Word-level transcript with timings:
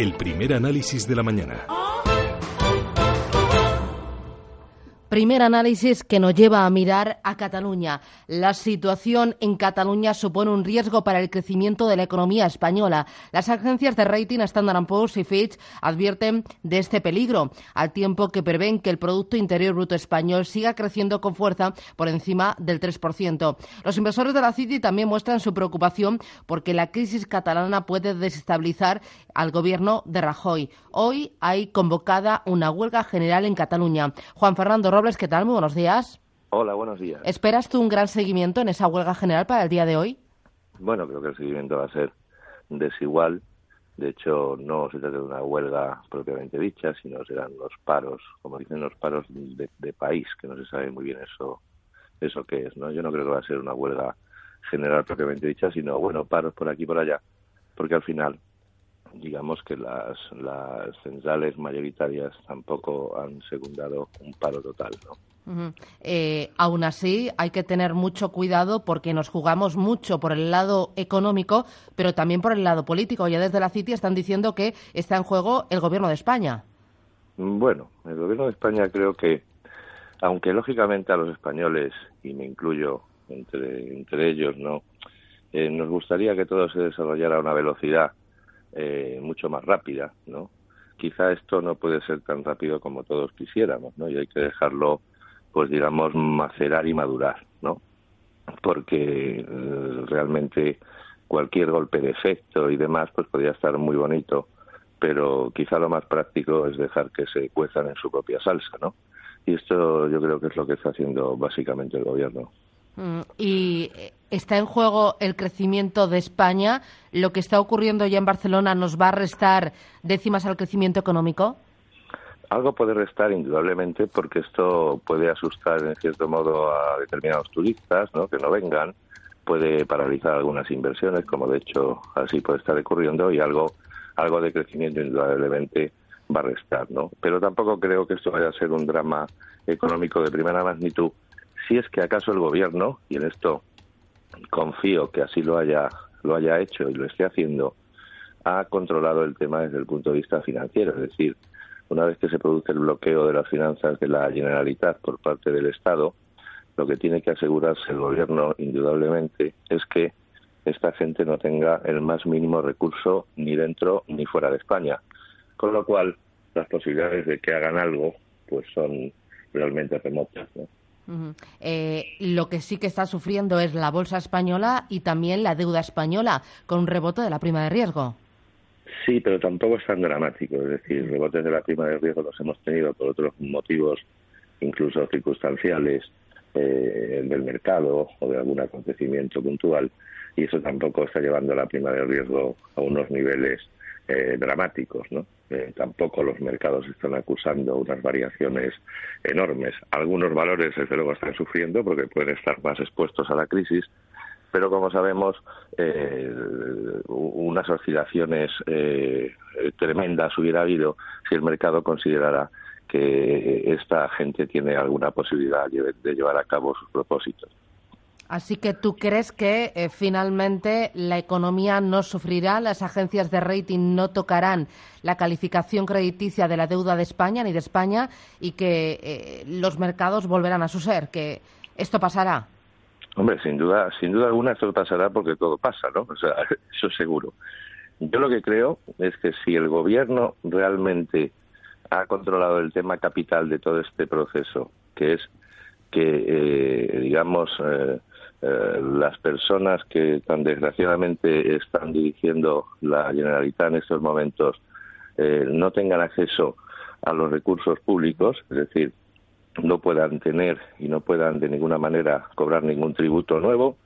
el 0.00 0.14
primer 0.14 0.54
análisis 0.54 1.06
de 1.06 1.14
la 1.14 1.22
mañana. 1.22 1.66
Primer 5.10 5.42
análisis 5.42 6.04
que 6.04 6.20
nos 6.20 6.36
lleva 6.36 6.64
a 6.64 6.70
mirar 6.70 7.18
a 7.24 7.36
Cataluña. 7.36 8.00
La 8.28 8.54
situación 8.54 9.36
en 9.40 9.56
Cataluña 9.56 10.14
supone 10.14 10.52
un 10.52 10.64
riesgo 10.64 11.02
para 11.02 11.18
el 11.18 11.30
crecimiento 11.30 11.88
de 11.88 11.96
la 11.96 12.04
economía 12.04 12.46
española. 12.46 13.08
Las 13.32 13.48
agencias 13.48 13.96
de 13.96 14.04
rating 14.04 14.38
Standard 14.38 14.86
Poor's 14.86 15.16
y 15.16 15.24
Fitch 15.24 15.58
advierten 15.82 16.44
de 16.62 16.78
este 16.78 17.00
peligro, 17.00 17.50
al 17.74 17.92
tiempo 17.92 18.28
que 18.28 18.44
prevén 18.44 18.78
que 18.78 18.88
el 18.88 19.00
Producto 19.00 19.36
Interior 19.36 19.74
Bruto 19.74 19.96
español 19.96 20.46
siga 20.46 20.74
creciendo 20.74 21.20
con 21.20 21.34
fuerza 21.34 21.74
por 21.96 22.06
encima 22.06 22.54
del 22.60 22.78
3%. 22.78 23.56
Los 23.82 23.98
inversores 23.98 24.32
de 24.32 24.40
la 24.40 24.52
City 24.52 24.78
también 24.78 25.08
muestran 25.08 25.40
su 25.40 25.52
preocupación 25.52 26.20
porque 26.46 26.72
la 26.72 26.92
crisis 26.92 27.26
catalana 27.26 27.84
puede 27.84 28.14
desestabilizar 28.14 29.02
al 29.40 29.52
gobierno 29.52 30.02
de 30.04 30.20
Rajoy. 30.20 30.68
Hoy 30.90 31.32
hay 31.40 31.68
convocada 31.68 32.42
una 32.44 32.70
huelga 32.70 33.04
general 33.04 33.46
en 33.46 33.54
Cataluña. 33.54 34.12
Juan 34.34 34.54
Fernando 34.54 34.90
¿qué 35.18 35.28
tal? 35.28 35.46
Muy 35.46 35.52
buenos 35.54 35.74
días. 35.74 36.20
Hola, 36.50 36.74
buenos 36.74 37.00
días. 37.00 37.22
¿Esperas 37.24 37.70
tú 37.70 37.80
un 37.80 37.88
gran 37.88 38.06
seguimiento 38.06 38.60
en 38.60 38.68
esa 38.68 38.86
huelga 38.86 39.14
general 39.14 39.46
para 39.46 39.62
el 39.62 39.70
día 39.70 39.86
de 39.86 39.96
hoy? 39.96 40.18
Bueno, 40.78 41.08
creo 41.08 41.22
que 41.22 41.28
el 41.28 41.36
seguimiento 41.36 41.78
va 41.78 41.86
a 41.86 41.92
ser 41.92 42.12
desigual. 42.68 43.40
De 43.96 44.10
hecho, 44.10 44.56
no 44.60 44.90
se 44.90 44.98
trata 44.98 45.16
de 45.16 45.22
una 45.22 45.42
huelga 45.42 46.02
propiamente 46.10 46.58
dicha, 46.58 46.92
sino 47.00 47.24
serán 47.24 47.56
los 47.56 47.72
paros, 47.82 48.20
como 48.42 48.58
dicen 48.58 48.80
los 48.80 48.94
paros 48.96 49.24
de, 49.28 49.92
país, 49.94 50.26
que 50.38 50.48
no 50.48 50.56
se 50.56 50.66
sabe 50.66 50.90
muy 50.90 51.04
bien 51.04 51.18
eso, 51.22 51.62
eso 52.20 52.44
qué 52.44 52.66
es. 52.66 52.76
¿no? 52.76 52.90
Yo 52.90 53.00
no 53.00 53.10
creo 53.10 53.24
que 53.24 53.30
va 53.30 53.38
a 53.38 53.46
ser 53.46 53.58
una 53.58 53.72
huelga 53.72 54.14
general 54.70 55.02
propiamente 55.06 55.46
dicha, 55.46 55.70
sino, 55.70 55.98
bueno, 55.98 56.26
paros 56.26 56.52
por 56.52 56.68
aquí 56.68 56.82
y 56.82 56.86
por 56.86 56.98
allá, 56.98 57.22
porque 57.74 57.94
al 57.94 58.02
final 58.02 58.38
digamos 59.14 59.62
que 59.62 59.76
las, 59.76 60.16
las 60.32 60.96
centrales 61.02 61.58
mayoritarias 61.58 62.32
tampoco 62.46 63.18
han 63.20 63.40
secundado 63.42 64.08
un 64.20 64.32
paro 64.34 64.60
total, 64.62 64.90
¿no? 65.04 65.16
Eh, 66.00 66.50
aún 66.58 66.84
así, 66.84 67.30
hay 67.36 67.50
que 67.50 67.64
tener 67.64 67.94
mucho 67.94 68.30
cuidado 68.30 68.84
porque 68.84 69.14
nos 69.14 69.28
jugamos 69.28 69.76
mucho 69.76 70.20
por 70.20 70.32
el 70.32 70.50
lado 70.50 70.92
económico, 70.96 71.64
pero 71.96 72.14
también 72.14 72.40
por 72.40 72.52
el 72.52 72.62
lado 72.62 72.84
político. 72.84 73.26
Ya 73.26 73.40
desde 73.40 73.58
la 73.58 73.68
City 73.68 73.92
están 73.92 74.14
diciendo 74.14 74.54
que 74.54 74.74
está 74.94 75.16
en 75.16 75.24
juego 75.24 75.66
el 75.70 75.80
gobierno 75.80 76.08
de 76.08 76.14
España. 76.14 76.64
Bueno, 77.36 77.90
el 78.04 78.16
gobierno 78.16 78.44
de 78.44 78.50
España 78.50 78.88
creo 78.90 79.14
que, 79.14 79.42
aunque 80.20 80.52
lógicamente 80.52 81.12
a 81.12 81.16
los 81.16 81.30
españoles, 81.30 81.92
y 82.22 82.34
me 82.34 82.44
incluyo 82.44 83.02
entre, 83.28 83.96
entre 83.96 84.30
ellos, 84.30 84.56
no, 84.56 84.82
eh, 85.52 85.70
nos 85.70 85.88
gustaría 85.88 86.36
que 86.36 86.46
todo 86.46 86.68
se 86.68 86.80
desarrollara 86.80 87.36
a 87.36 87.40
una 87.40 87.54
velocidad 87.54 88.12
eh, 88.72 89.18
mucho 89.22 89.48
más 89.48 89.64
rápida, 89.64 90.12
¿no? 90.26 90.50
Quizá 90.96 91.32
esto 91.32 91.62
no 91.62 91.74
puede 91.76 92.00
ser 92.02 92.20
tan 92.20 92.44
rápido 92.44 92.78
como 92.80 93.04
todos 93.04 93.32
quisiéramos, 93.32 93.96
¿no? 93.96 94.08
Y 94.08 94.18
hay 94.18 94.26
que 94.26 94.40
dejarlo, 94.40 95.00
pues 95.52 95.70
digamos, 95.70 96.14
macerar 96.14 96.86
y 96.86 96.94
madurar, 96.94 97.46
¿no? 97.62 97.80
Porque 98.62 99.40
eh, 99.40 100.04
realmente 100.06 100.78
cualquier 101.26 101.70
golpe 101.70 102.00
de 102.00 102.10
efecto 102.10 102.70
y 102.70 102.76
demás, 102.76 103.10
pues 103.14 103.26
podría 103.28 103.52
estar 103.52 103.78
muy 103.78 103.96
bonito, 103.96 104.48
pero 104.98 105.50
quizá 105.54 105.78
lo 105.78 105.88
más 105.88 106.04
práctico 106.06 106.66
es 106.66 106.76
dejar 106.76 107.10
que 107.10 107.24
se 107.26 107.48
cuezan 107.50 107.88
en 107.88 107.94
su 107.94 108.10
propia 108.10 108.40
salsa, 108.40 108.76
¿no? 108.80 108.94
Y 109.46 109.54
esto 109.54 110.08
yo 110.08 110.20
creo 110.20 110.38
que 110.38 110.48
es 110.48 110.56
lo 110.56 110.66
que 110.66 110.74
está 110.74 110.90
haciendo 110.90 111.36
básicamente 111.36 111.96
el 111.96 112.04
gobierno. 112.04 112.52
Mm, 112.96 113.20
y 113.38 113.90
eh, 113.94 114.12
está 114.30 114.58
en 114.58 114.66
juego 114.66 115.16
el 115.20 115.36
crecimiento 115.36 116.06
de 116.08 116.18
España. 116.18 116.82
¿Lo 117.12 117.32
que 117.32 117.40
está 117.40 117.60
ocurriendo 117.60 118.06
ya 118.06 118.18
en 118.18 118.24
Barcelona 118.24 118.74
nos 118.74 119.00
va 119.00 119.08
a 119.08 119.12
restar 119.12 119.72
décimas 120.02 120.46
al 120.46 120.56
crecimiento 120.56 121.00
económico? 121.00 121.56
Algo 122.48 122.72
puede 122.72 122.94
restar 122.94 123.30
indudablemente 123.30 124.08
porque 124.08 124.40
esto 124.40 125.00
puede 125.06 125.30
asustar 125.30 125.84
en 125.84 125.94
cierto 125.96 126.26
modo 126.28 126.72
a 126.72 126.98
determinados 126.98 127.48
turistas 127.50 128.10
¿no? 128.12 128.26
que 128.26 128.38
no 128.38 128.50
vengan, 128.50 128.92
puede 129.44 129.86
paralizar 129.86 130.34
algunas 130.34 130.68
inversiones, 130.70 131.24
como 131.26 131.46
de 131.46 131.58
hecho 131.58 132.00
así 132.16 132.40
puede 132.40 132.58
estar 132.58 132.76
ocurriendo, 132.76 133.30
y 133.30 133.38
algo, 133.38 133.74
algo 134.16 134.40
de 134.40 134.52
crecimiento 134.52 135.00
indudablemente 135.00 135.92
va 136.34 136.40
a 136.40 136.44
restar. 136.44 136.90
¿no? 136.90 137.10
Pero 137.20 137.38
tampoco 137.38 137.78
creo 137.78 138.04
que 138.06 138.14
esto 138.14 138.32
vaya 138.32 138.48
a 138.48 138.52
ser 138.52 138.72
un 138.72 138.84
drama 138.84 139.26
económico 139.66 140.20
de 140.20 140.30
primera 140.32 140.64
magnitud 140.64 141.12
si 141.70 141.78
es 141.78 141.88
que 141.88 142.00
acaso 142.00 142.32
el 142.32 142.40
gobierno, 142.40 142.98
y 143.08 143.16
en 143.16 143.22
esto 143.22 143.62
confío 144.50 145.12
que 145.12 145.22
así 145.22 145.40
lo 145.40 145.56
haya, 145.56 145.88
lo 146.24 146.34
haya 146.34 146.58
hecho 146.58 146.90
y 146.90 146.94
lo 146.94 147.06
esté 147.06 147.24
haciendo, 147.24 147.76
ha 148.42 148.64
controlado 148.64 149.22
el 149.22 149.36
tema 149.36 149.60
desde 149.60 149.78
el 149.78 149.86
punto 149.86 150.10
de 150.10 150.16
vista 150.16 150.42
financiero. 150.42 150.94
Es 150.94 151.10
decir, 151.10 151.36
una 151.88 152.06
vez 152.06 152.18
que 152.18 152.28
se 152.28 152.40
produce 152.40 152.72
el 152.72 152.80
bloqueo 152.80 153.24
de 153.28 153.34
las 153.34 153.48
finanzas 153.48 154.00
de 154.00 154.08
la 154.08 154.32
Generalitat 154.32 154.98
por 154.98 155.20
parte 155.20 155.52
del 155.52 155.66
Estado, 155.66 156.12
lo 156.76 156.88
que 156.88 156.96
tiene 156.96 157.22
que 157.22 157.30
asegurarse 157.30 157.92
el 157.92 157.98
gobierno, 157.98 158.52
indudablemente, 158.58 159.54
es 159.68 159.86
que 159.86 160.12
esta 160.64 160.90
gente 160.90 161.24
no 161.24 161.38
tenga 161.38 161.82
el 161.84 162.00
más 162.00 162.26
mínimo 162.26 162.62
recurso 162.62 163.28
ni 163.36 163.54
dentro 163.54 164.02
ni 164.08 164.26
fuera 164.26 164.50
de 164.50 164.56
España. 164.56 165.00
Con 165.56 165.72
lo 165.72 165.84
cual, 165.84 166.16
las 166.52 166.66
posibilidades 166.66 167.26
de 167.26 167.38
que 167.38 167.54
hagan 167.54 167.78
algo 167.78 168.16
pues 168.48 168.66
son 168.74 169.12
realmente 169.52 169.96
remotas. 170.00 170.48
¿no? 170.56 170.66
Eh, 171.60 172.16
lo 172.20 172.48
que 172.48 172.60
sí 172.60 172.78
que 172.78 172.86
está 172.86 173.06
sufriendo 173.06 173.58
es 173.60 173.74
la 173.74 173.90
bolsa 173.90 174.18
española 174.18 174.86
y 174.88 175.00
también 175.00 175.42
la 175.42 175.54
deuda 175.54 175.80
española, 175.80 176.42
con 176.66 176.80
un 176.80 176.86
rebote 176.86 177.22
de 177.22 177.30
la 177.30 177.38
prima 177.38 177.64
de 177.64 177.70
riesgo. 177.70 178.14
Sí, 179.06 179.20
pero 179.20 179.38
tampoco 179.38 179.76
es 179.76 179.86
tan 179.86 180.00
dramático. 180.00 180.56
Es 180.56 180.68
decir, 180.68 181.10
rebotes 181.10 181.44
de 181.44 181.50
la 181.50 181.62
prima 181.62 181.86
de 181.86 181.98
riesgo 181.98 182.22
los 182.22 182.38
hemos 182.40 182.58
tenido 182.60 182.92
por 182.94 183.08
otros 183.08 183.32
motivos, 183.38 184.00
incluso 184.60 185.06
circunstanciales, 185.06 186.04
eh, 186.54 187.22
del 187.24 187.42
mercado 187.42 188.08
o 188.18 188.28
de 188.28 188.38
algún 188.38 188.58
acontecimiento 188.58 189.40
puntual, 189.40 189.88
y 190.34 190.44
eso 190.44 190.60
tampoco 190.60 191.04
está 191.04 191.20
llevando 191.20 191.54
la 191.54 191.66
prima 191.66 191.92
de 191.92 192.04
riesgo 192.04 192.56
a 192.74 192.80
unos 192.80 193.08
niveles 193.08 193.60
eh, 194.12 194.36
dramáticos, 194.36 195.06
¿no? 195.12 195.24
Eh, 195.50 195.72
tampoco 195.76 196.24
los 196.24 196.40
mercados 196.40 196.84
están 196.88 197.14
acusando 197.14 197.76
unas 197.76 198.02
variaciones 198.02 198.74
enormes. 199.22 199.72
Algunos 199.92 200.34
valores, 200.34 200.74
desde 200.76 200.96
luego, 200.96 201.12
están 201.12 201.32
sufriendo 201.34 201.84
porque 201.84 202.08
pueden 202.08 202.36
estar 202.36 202.60
más 202.60 202.80
expuestos 202.80 203.30
a 203.30 203.36
la 203.36 203.46
crisis, 203.46 203.84
pero 204.50 204.68
como 204.68 204.90
sabemos, 204.90 205.36
eh, 205.78 206.28
unas 207.06 207.70
oscilaciones 207.70 208.50
tremendas 209.78 210.36
hubiera 210.38 210.62
habido 210.62 210.96
si 211.28 211.36
el 211.36 211.42
mercado 211.42 211.84
considerara 211.84 212.50
que 212.88 213.72
esta 213.72 214.08
gente 214.08 214.48
tiene 214.48 214.74
alguna 214.74 215.12
posibilidad 215.12 215.68
de 215.70 216.14
llevar 216.14 216.36
a 216.36 216.44
cabo 216.44 216.74
sus 216.74 216.90
propósitos. 216.90 217.48
Así 218.30 218.58
que 218.58 218.74
tú 218.74 218.94
crees 218.94 219.32
que 219.32 219.72
eh, 219.74 219.88
finalmente 219.88 220.92
la 220.94 221.18
economía 221.18 221.80
no 221.80 222.04
sufrirá, 222.04 222.60
las 222.60 222.80
agencias 222.80 223.28
de 223.28 223.40
rating 223.40 223.96
no 223.96 224.10
tocarán 224.10 224.68
la 225.02 225.16
calificación 225.16 225.84
crediticia 225.84 226.46
de 226.46 226.56
la 226.56 226.68
deuda 226.68 226.94
de 226.94 227.02
España 227.02 227.42
ni 227.42 227.52
de 227.52 227.58
España 227.58 228.08
y 228.38 228.52
que 228.52 229.00
eh, 229.02 229.44
los 229.48 229.80
mercados 229.80 230.28
volverán 230.28 230.62
a 230.62 230.68
su 230.68 230.78
ser, 230.78 231.08
que 231.08 231.42
esto 231.76 231.98
pasará. 231.98 232.46
Hombre, 233.16 233.36
sin 233.42 233.58
duda, 233.58 233.90
sin 233.98 234.12
duda 234.12 234.28
alguna 234.28 234.52
esto 234.52 234.72
pasará 234.72 235.10
porque 235.10 235.34
todo 235.34 235.58
pasa, 235.58 235.88
¿no? 235.92 236.06
O 236.08 236.14
sea, 236.14 236.34
eso 236.72 236.88
seguro. 236.96 237.32
Yo 237.98 238.20
lo 238.20 238.28
que 238.28 238.42
creo 238.42 238.78
es 238.98 239.16
que 239.16 239.32
si 239.44 239.56
el 239.56 239.68
gobierno 239.68 240.36
realmente 240.44 241.32
ha 241.90 242.06
controlado 242.06 242.60
el 242.60 242.72
tema 242.72 242.96
capital 242.98 243.48
de 243.48 243.58
todo 243.58 243.80
este 243.80 244.06
proceso, 244.06 244.70
que 244.94 245.14
es 245.14 245.20
que, 245.90 246.04
eh, 246.28 247.00
digamos, 247.00 247.50
eh, 247.58 247.98
las 248.42 249.18
personas 249.18 249.84
que 249.84 250.22
tan 250.26 250.44
desgraciadamente 250.44 251.56
están 251.56 251.92
dirigiendo 251.92 252.66
la 252.80 253.12
Generalitat 253.12 253.68
en 253.68 253.76
estos 253.76 254.00
momentos 254.00 254.60
eh, 255.18 255.44
no 255.46 255.70
tengan 255.70 256.00
acceso 256.00 256.56
a 257.02 257.12
los 257.12 257.30
recursos 257.30 257.78
públicos, 257.80 258.38
es 258.50 258.56
decir, 258.56 258.92
no 259.62 259.78
puedan 259.78 260.20
tener 260.20 260.58
y 260.78 260.88
no 260.88 261.00
puedan 261.00 261.40
de 261.40 261.48
ninguna 261.48 261.76
manera 261.76 262.28
cobrar 262.34 262.62
ningún 262.62 262.94
tributo 262.94 263.40
nuevo, 263.40 263.76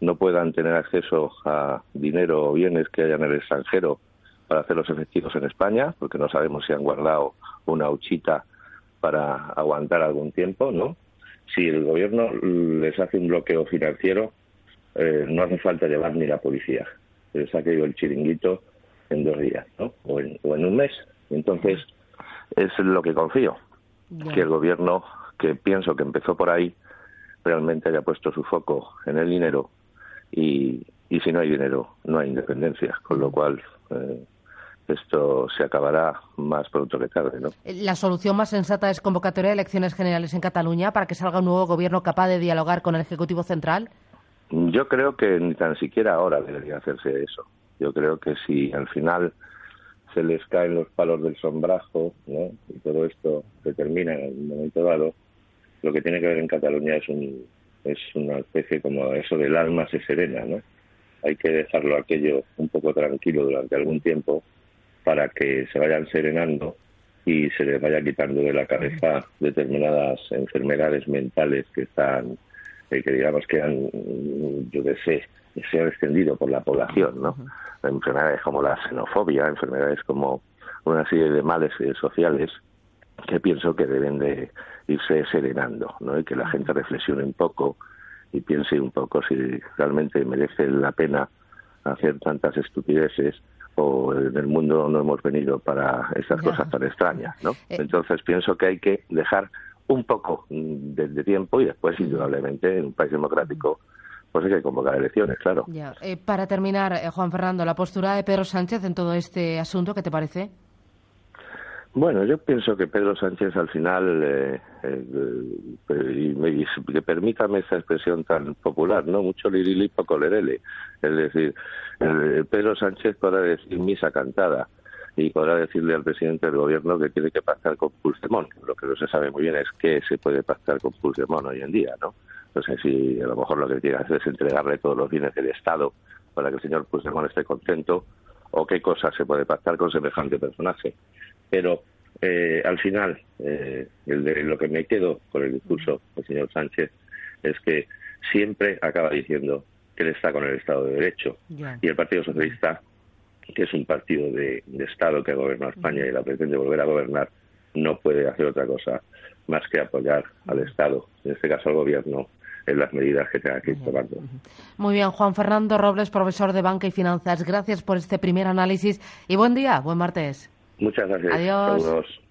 no 0.00 0.16
puedan 0.16 0.52
tener 0.52 0.74
acceso 0.74 1.32
a 1.44 1.82
dinero 1.94 2.44
o 2.44 2.52
bienes 2.52 2.88
que 2.88 3.02
hayan 3.02 3.24
en 3.24 3.32
el 3.32 3.36
extranjero 3.38 3.98
para 4.46 4.60
hacerlos 4.60 4.88
efectivos 4.90 5.34
en 5.34 5.44
España, 5.44 5.94
porque 5.98 6.18
no 6.18 6.28
sabemos 6.28 6.64
si 6.66 6.72
han 6.72 6.82
guardado 6.82 7.34
una 7.64 7.90
huchita 7.90 8.44
para 9.00 9.48
aguantar 9.50 10.02
algún 10.02 10.30
tiempo, 10.32 10.70
¿no? 10.70 10.96
Si 11.54 11.68
el 11.68 11.84
gobierno 11.84 12.30
les 12.32 12.98
hace 12.98 13.18
un 13.18 13.28
bloqueo 13.28 13.64
financiero, 13.66 14.32
eh, 14.94 15.24
no 15.28 15.42
hace 15.42 15.58
falta 15.58 15.86
llevar 15.86 16.14
ni 16.14 16.26
la 16.26 16.38
policía. 16.38 16.86
Les 17.32 17.54
ha 17.54 17.62
caído 17.62 17.84
el 17.84 17.94
chiringuito 17.94 18.62
en 19.10 19.24
dos 19.24 19.38
días, 19.38 19.66
¿no? 19.78 19.92
O 20.04 20.20
en, 20.20 20.38
un 20.44 20.76
mes. 20.76 20.92
Entonces, 21.30 21.80
es 22.56 22.70
lo 22.78 23.02
que 23.02 23.14
confío, 23.14 23.56
que 24.32 24.40
el 24.40 24.48
gobierno, 24.48 25.04
que 25.38 25.54
pienso 25.54 25.94
que 25.94 26.02
empezó 26.02 26.36
por 26.36 26.50
ahí, 26.50 26.74
realmente 27.44 27.88
haya 27.88 28.02
puesto 28.02 28.32
su 28.32 28.42
foco 28.42 28.94
en 29.06 29.18
el 29.18 29.30
dinero 29.30 29.70
y, 30.32 30.84
y 31.08 31.20
si 31.20 31.32
no 31.32 31.40
hay 31.40 31.50
dinero, 31.50 31.96
no 32.04 32.18
hay 32.18 32.28
independencia. 32.28 32.98
Con 33.02 33.20
lo 33.20 33.30
cual, 33.30 33.62
eh, 33.90 34.24
esto 34.88 35.48
se 35.56 35.64
acabará 35.64 36.20
más 36.36 36.68
pronto 36.70 36.98
que 36.98 37.08
tarde, 37.08 37.40
¿no? 37.40 37.50
La 37.64 37.94
solución 37.94 38.36
más 38.36 38.50
sensata 38.50 38.90
es 38.90 39.00
convocatoria 39.00 39.50
de 39.50 39.54
elecciones 39.54 39.94
generales 39.94 40.34
en 40.34 40.40
Cataluña 40.40 40.92
para 40.92 41.06
que 41.06 41.14
salga 41.14 41.40
un 41.40 41.46
nuevo 41.46 41.66
gobierno 41.66 42.02
capaz 42.02 42.28
de 42.28 42.38
dialogar 42.38 42.82
con 42.82 42.94
el 42.94 43.00
Ejecutivo 43.00 43.42
Central. 43.42 43.90
Yo 44.50 44.86
creo 44.88 45.16
que 45.16 45.40
ni 45.40 45.54
tan 45.54 45.76
siquiera 45.76 46.14
ahora 46.14 46.40
debería 46.40 46.76
hacerse 46.76 47.22
eso. 47.22 47.44
Yo 47.80 47.92
creo 47.92 48.18
que 48.18 48.34
si 48.46 48.72
al 48.72 48.88
final 48.88 49.32
se 50.14 50.22
les 50.22 50.44
caen 50.46 50.76
los 50.76 50.88
palos 50.90 51.22
del 51.22 51.36
sombrajo, 51.36 52.14
¿no? 52.26 52.50
Y 52.68 52.78
todo 52.78 53.04
esto 53.04 53.44
se 53.64 53.74
termina 53.74 54.14
en 54.14 54.38
un 54.38 54.48
momento 54.48 54.82
dado, 54.82 55.14
lo 55.82 55.92
que 55.92 56.00
tiene 56.00 56.20
que 56.20 56.26
ver 56.28 56.38
en 56.38 56.48
Cataluña 56.48 56.96
es 56.96 57.08
un 57.08 57.44
es 57.86 57.98
una 58.14 58.38
especie 58.38 58.80
como 58.80 59.12
eso 59.14 59.36
del 59.36 59.56
alma 59.56 59.86
se 59.88 60.00
serena, 60.00 60.44
¿no? 60.44 60.60
Hay 61.22 61.36
que 61.36 61.50
dejarlo 61.50 61.96
aquello 61.96 62.42
un 62.56 62.68
poco 62.68 62.92
tranquilo 62.92 63.44
durante 63.44 63.76
algún 63.76 64.00
tiempo 64.00 64.42
para 65.06 65.28
que 65.28 65.68
se 65.72 65.78
vayan 65.78 66.04
serenando 66.08 66.74
y 67.24 67.48
se 67.50 67.64
les 67.64 67.80
vaya 67.80 68.02
quitando 68.02 68.40
de 68.42 68.52
la 68.52 68.66
cabeza 68.66 69.24
determinadas 69.38 70.18
enfermedades 70.32 71.06
mentales 71.06 71.64
que 71.72 71.82
están, 71.82 72.36
eh, 72.90 73.04
que 73.04 73.12
digamos 73.12 73.46
que 73.46 73.62
han, 73.62 73.88
yo 74.72 74.82
qué 74.82 74.96
sé, 75.04 75.22
se 75.70 75.80
han 75.80 75.86
extendido 75.86 76.34
por 76.34 76.50
la 76.50 76.60
población, 76.60 77.22
¿no? 77.22 77.36
Enfermedades 77.84 78.42
como 78.42 78.60
la 78.60 78.76
xenofobia, 78.88 79.46
enfermedades 79.46 80.02
como 80.02 80.42
una 80.84 81.08
serie 81.08 81.30
de 81.30 81.42
males 81.42 81.70
eh, 81.78 81.92
sociales 82.00 82.50
que 83.28 83.38
pienso 83.38 83.76
que 83.76 83.86
deben 83.86 84.18
de 84.18 84.50
irse 84.88 85.24
serenando, 85.30 85.94
¿no? 86.00 86.18
Y 86.18 86.24
que 86.24 86.34
la 86.34 86.48
gente 86.48 86.72
reflexione 86.72 87.22
un 87.22 87.32
poco 87.32 87.76
y 88.32 88.40
piense 88.40 88.80
un 88.80 88.90
poco 88.90 89.22
si 89.22 89.36
realmente 89.78 90.24
merece 90.24 90.66
la 90.66 90.90
pena 90.90 91.28
hacer 91.84 92.18
tantas 92.18 92.56
estupideces 92.56 93.36
o 93.76 94.14
en 94.14 94.36
el 94.36 94.46
mundo 94.46 94.88
no 94.88 95.00
hemos 95.00 95.22
venido 95.22 95.58
para 95.58 96.08
esas 96.16 96.40
cosas 96.42 96.68
tan 96.70 96.82
extrañas, 96.82 97.36
¿no? 97.42 97.52
Eh. 97.68 97.76
Entonces 97.78 98.22
pienso 98.22 98.56
que 98.56 98.66
hay 98.66 98.78
que 98.78 99.04
dejar 99.08 99.50
un 99.88 100.04
poco 100.04 100.46
de, 100.50 101.24
tiempo 101.24 101.60
y 101.60 101.66
después, 101.66 101.98
indudablemente, 102.00 102.78
en 102.78 102.86
un 102.86 102.92
país 102.92 103.12
democrático, 103.12 103.78
pues 104.32 104.44
hay 104.46 104.52
que 104.52 104.62
convocar 104.62 104.96
elecciones, 104.96 105.38
claro. 105.38 105.64
Eh, 106.00 106.16
para 106.16 106.46
terminar, 106.46 106.92
eh, 106.92 107.10
Juan 107.10 107.30
Fernando, 107.30 107.64
la 107.64 107.74
postura 107.74 108.14
de 108.14 108.24
Pedro 108.24 108.44
Sánchez 108.44 108.84
en 108.84 108.94
todo 108.94 109.14
este 109.14 109.60
asunto, 109.60 109.94
¿qué 109.94 110.02
te 110.02 110.10
parece? 110.10 110.50
Bueno, 111.96 112.24
yo 112.24 112.36
pienso 112.36 112.76
que 112.76 112.88
Pedro 112.88 113.16
Sánchez 113.16 113.56
al 113.56 113.70
final, 113.70 114.20
eh, 114.22 114.60
eh, 114.82 115.02
y, 115.88 116.92
que 116.92 117.00
permítame 117.00 117.60
esa 117.60 117.76
expresión 117.76 118.22
tan 118.22 118.54
popular, 118.56 119.06
¿no? 119.06 119.22
Mucho 119.22 119.48
lirili, 119.48 119.88
poco 119.88 120.18
lerele. 120.18 120.60
Es 121.00 121.16
decir, 121.16 121.54
Pedro 121.98 122.76
Sánchez 122.76 123.16
podrá 123.16 123.40
decir 123.40 123.78
misa 123.78 124.10
cantada 124.10 124.68
y 125.16 125.30
podrá 125.30 125.56
decirle 125.56 125.94
al 125.94 126.04
presidente 126.04 126.44
del 126.44 126.56
gobierno 126.56 126.98
que 126.98 127.08
tiene 127.08 127.30
que 127.30 127.40
pactar 127.40 127.78
con 127.78 127.88
Puigdemont. 128.02 128.52
Lo 128.66 128.74
que 128.74 128.88
no 128.88 128.94
se 128.94 129.06
sabe 129.06 129.30
muy 129.30 129.44
bien 129.44 129.56
es 129.56 129.68
qué 129.78 130.02
se 130.06 130.18
puede 130.18 130.42
pactar 130.42 130.78
con 130.78 130.92
Puigdemont 130.92 131.46
hoy 131.46 131.62
en 131.62 131.72
día, 131.72 131.94
¿no? 132.02 132.14
No 132.54 132.60
sé 132.60 132.76
si 132.76 133.18
a 133.22 133.26
lo 133.26 133.36
mejor 133.36 133.56
lo 133.56 133.68
que 133.68 133.80
tiene 133.80 133.96
que 133.96 134.04
hacer 134.04 134.20
es 134.20 134.26
entregarle 134.26 134.76
todos 134.76 134.98
los 134.98 135.08
bienes 135.08 135.34
del 135.34 135.46
Estado 135.46 135.94
para 136.34 136.50
que 136.50 136.56
el 136.56 136.60
señor 136.60 136.84
Puigdemont 136.84 137.26
esté 137.26 137.42
contento 137.42 138.04
o 138.50 138.66
qué 138.66 138.82
cosas 138.82 139.14
se 139.14 139.24
puede 139.24 139.46
pactar 139.46 139.78
con 139.78 139.90
semejante 139.90 140.38
personaje. 140.38 140.94
Pero 141.50 141.82
eh, 142.20 142.62
al 142.64 142.78
final, 142.78 143.20
eh, 143.38 143.88
lo 144.06 144.58
que 144.58 144.68
me 144.68 144.84
quedo 144.84 145.20
con 145.30 145.42
el 145.42 145.52
discurso 145.54 146.00
del 146.14 146.26
señor 146.26 146.52
Sánchez 146.52 146.90
es 147.42 147.60
que 147.60 147.86
siempre 148.32 148.78
acaba 148.80 149.10
diciendo 149.10 149.64
que 149.94 150.02
él 150.02 150.10
está 150.10 150.32
con 150.32 150.44
el 150.44 150.56
Estado 150.56 150.84
de 150.84 150.94
Derecho. 150.94 151.38
Y 151.48 151.86
el 151.86 151.96
Partido 151.96 152.24
Socialista, 152.24 152.80
que 153.54 153.62
es 153.62 153.72
un 153.72 153.86
partido 153.86 154.30
de, 154.32 154.62
Estado 154.78 155.22
que 155.22 155.34
gobierna 155.34 155.68
España 155.68 156.06
y 156.06 156.12
la 156.12 156.22
pretende 156.22 156.56
volver 156.56 156.80
a 156.80 156.84
gobernar, 156.84 157.30
no 157.74 157.98
puede 157.98 158.28
hacer 158.28 158.46
otra 158.46 158.66
cosa 158.66 159.02
más 159.46 159.62
que 159.70 159.80
apoyar 159.80 160.24
al 160.46 160.60
Estado, 160.60 161.08
en 161.24 161.32
este 161.32 161.48
caso 161.48 161.68
al 161.68 161.76
Gobierno, 161.76 162.28
en 162.66 162.78
las 162.78 162.92
medidas 162.92 163.28
que 163.30 163.38
tenga 163.38 163.60
que 163.60 163.72
ir 163.72 163.84
tomando. 163.84 164.16
Muy 164.76 164.94
bien, 164.94 165.10
Juan 165.10 165.34
Fernando 165.34 165.78
Robles, 165.78 166.10
profesor 166.10 166.52
de 166.52 166.62
Banca 166.62 166.86
y 166.86 166.90
Finanzas. 166.90 167.44
Gracias 167.44 167.82
por 167.82 167.96
este 167.96 168.18
primer 168.18 168.48
análisis 168.48 169.00
y 169.28 169.36
buen 169.36 169.54
día, 169.54 169.78
buen 169.80 169.98
martes. 169.98 170.50
Muchas 170.78 171.08
gracias. 171.08 171.32
Adiós. 171.34 172.25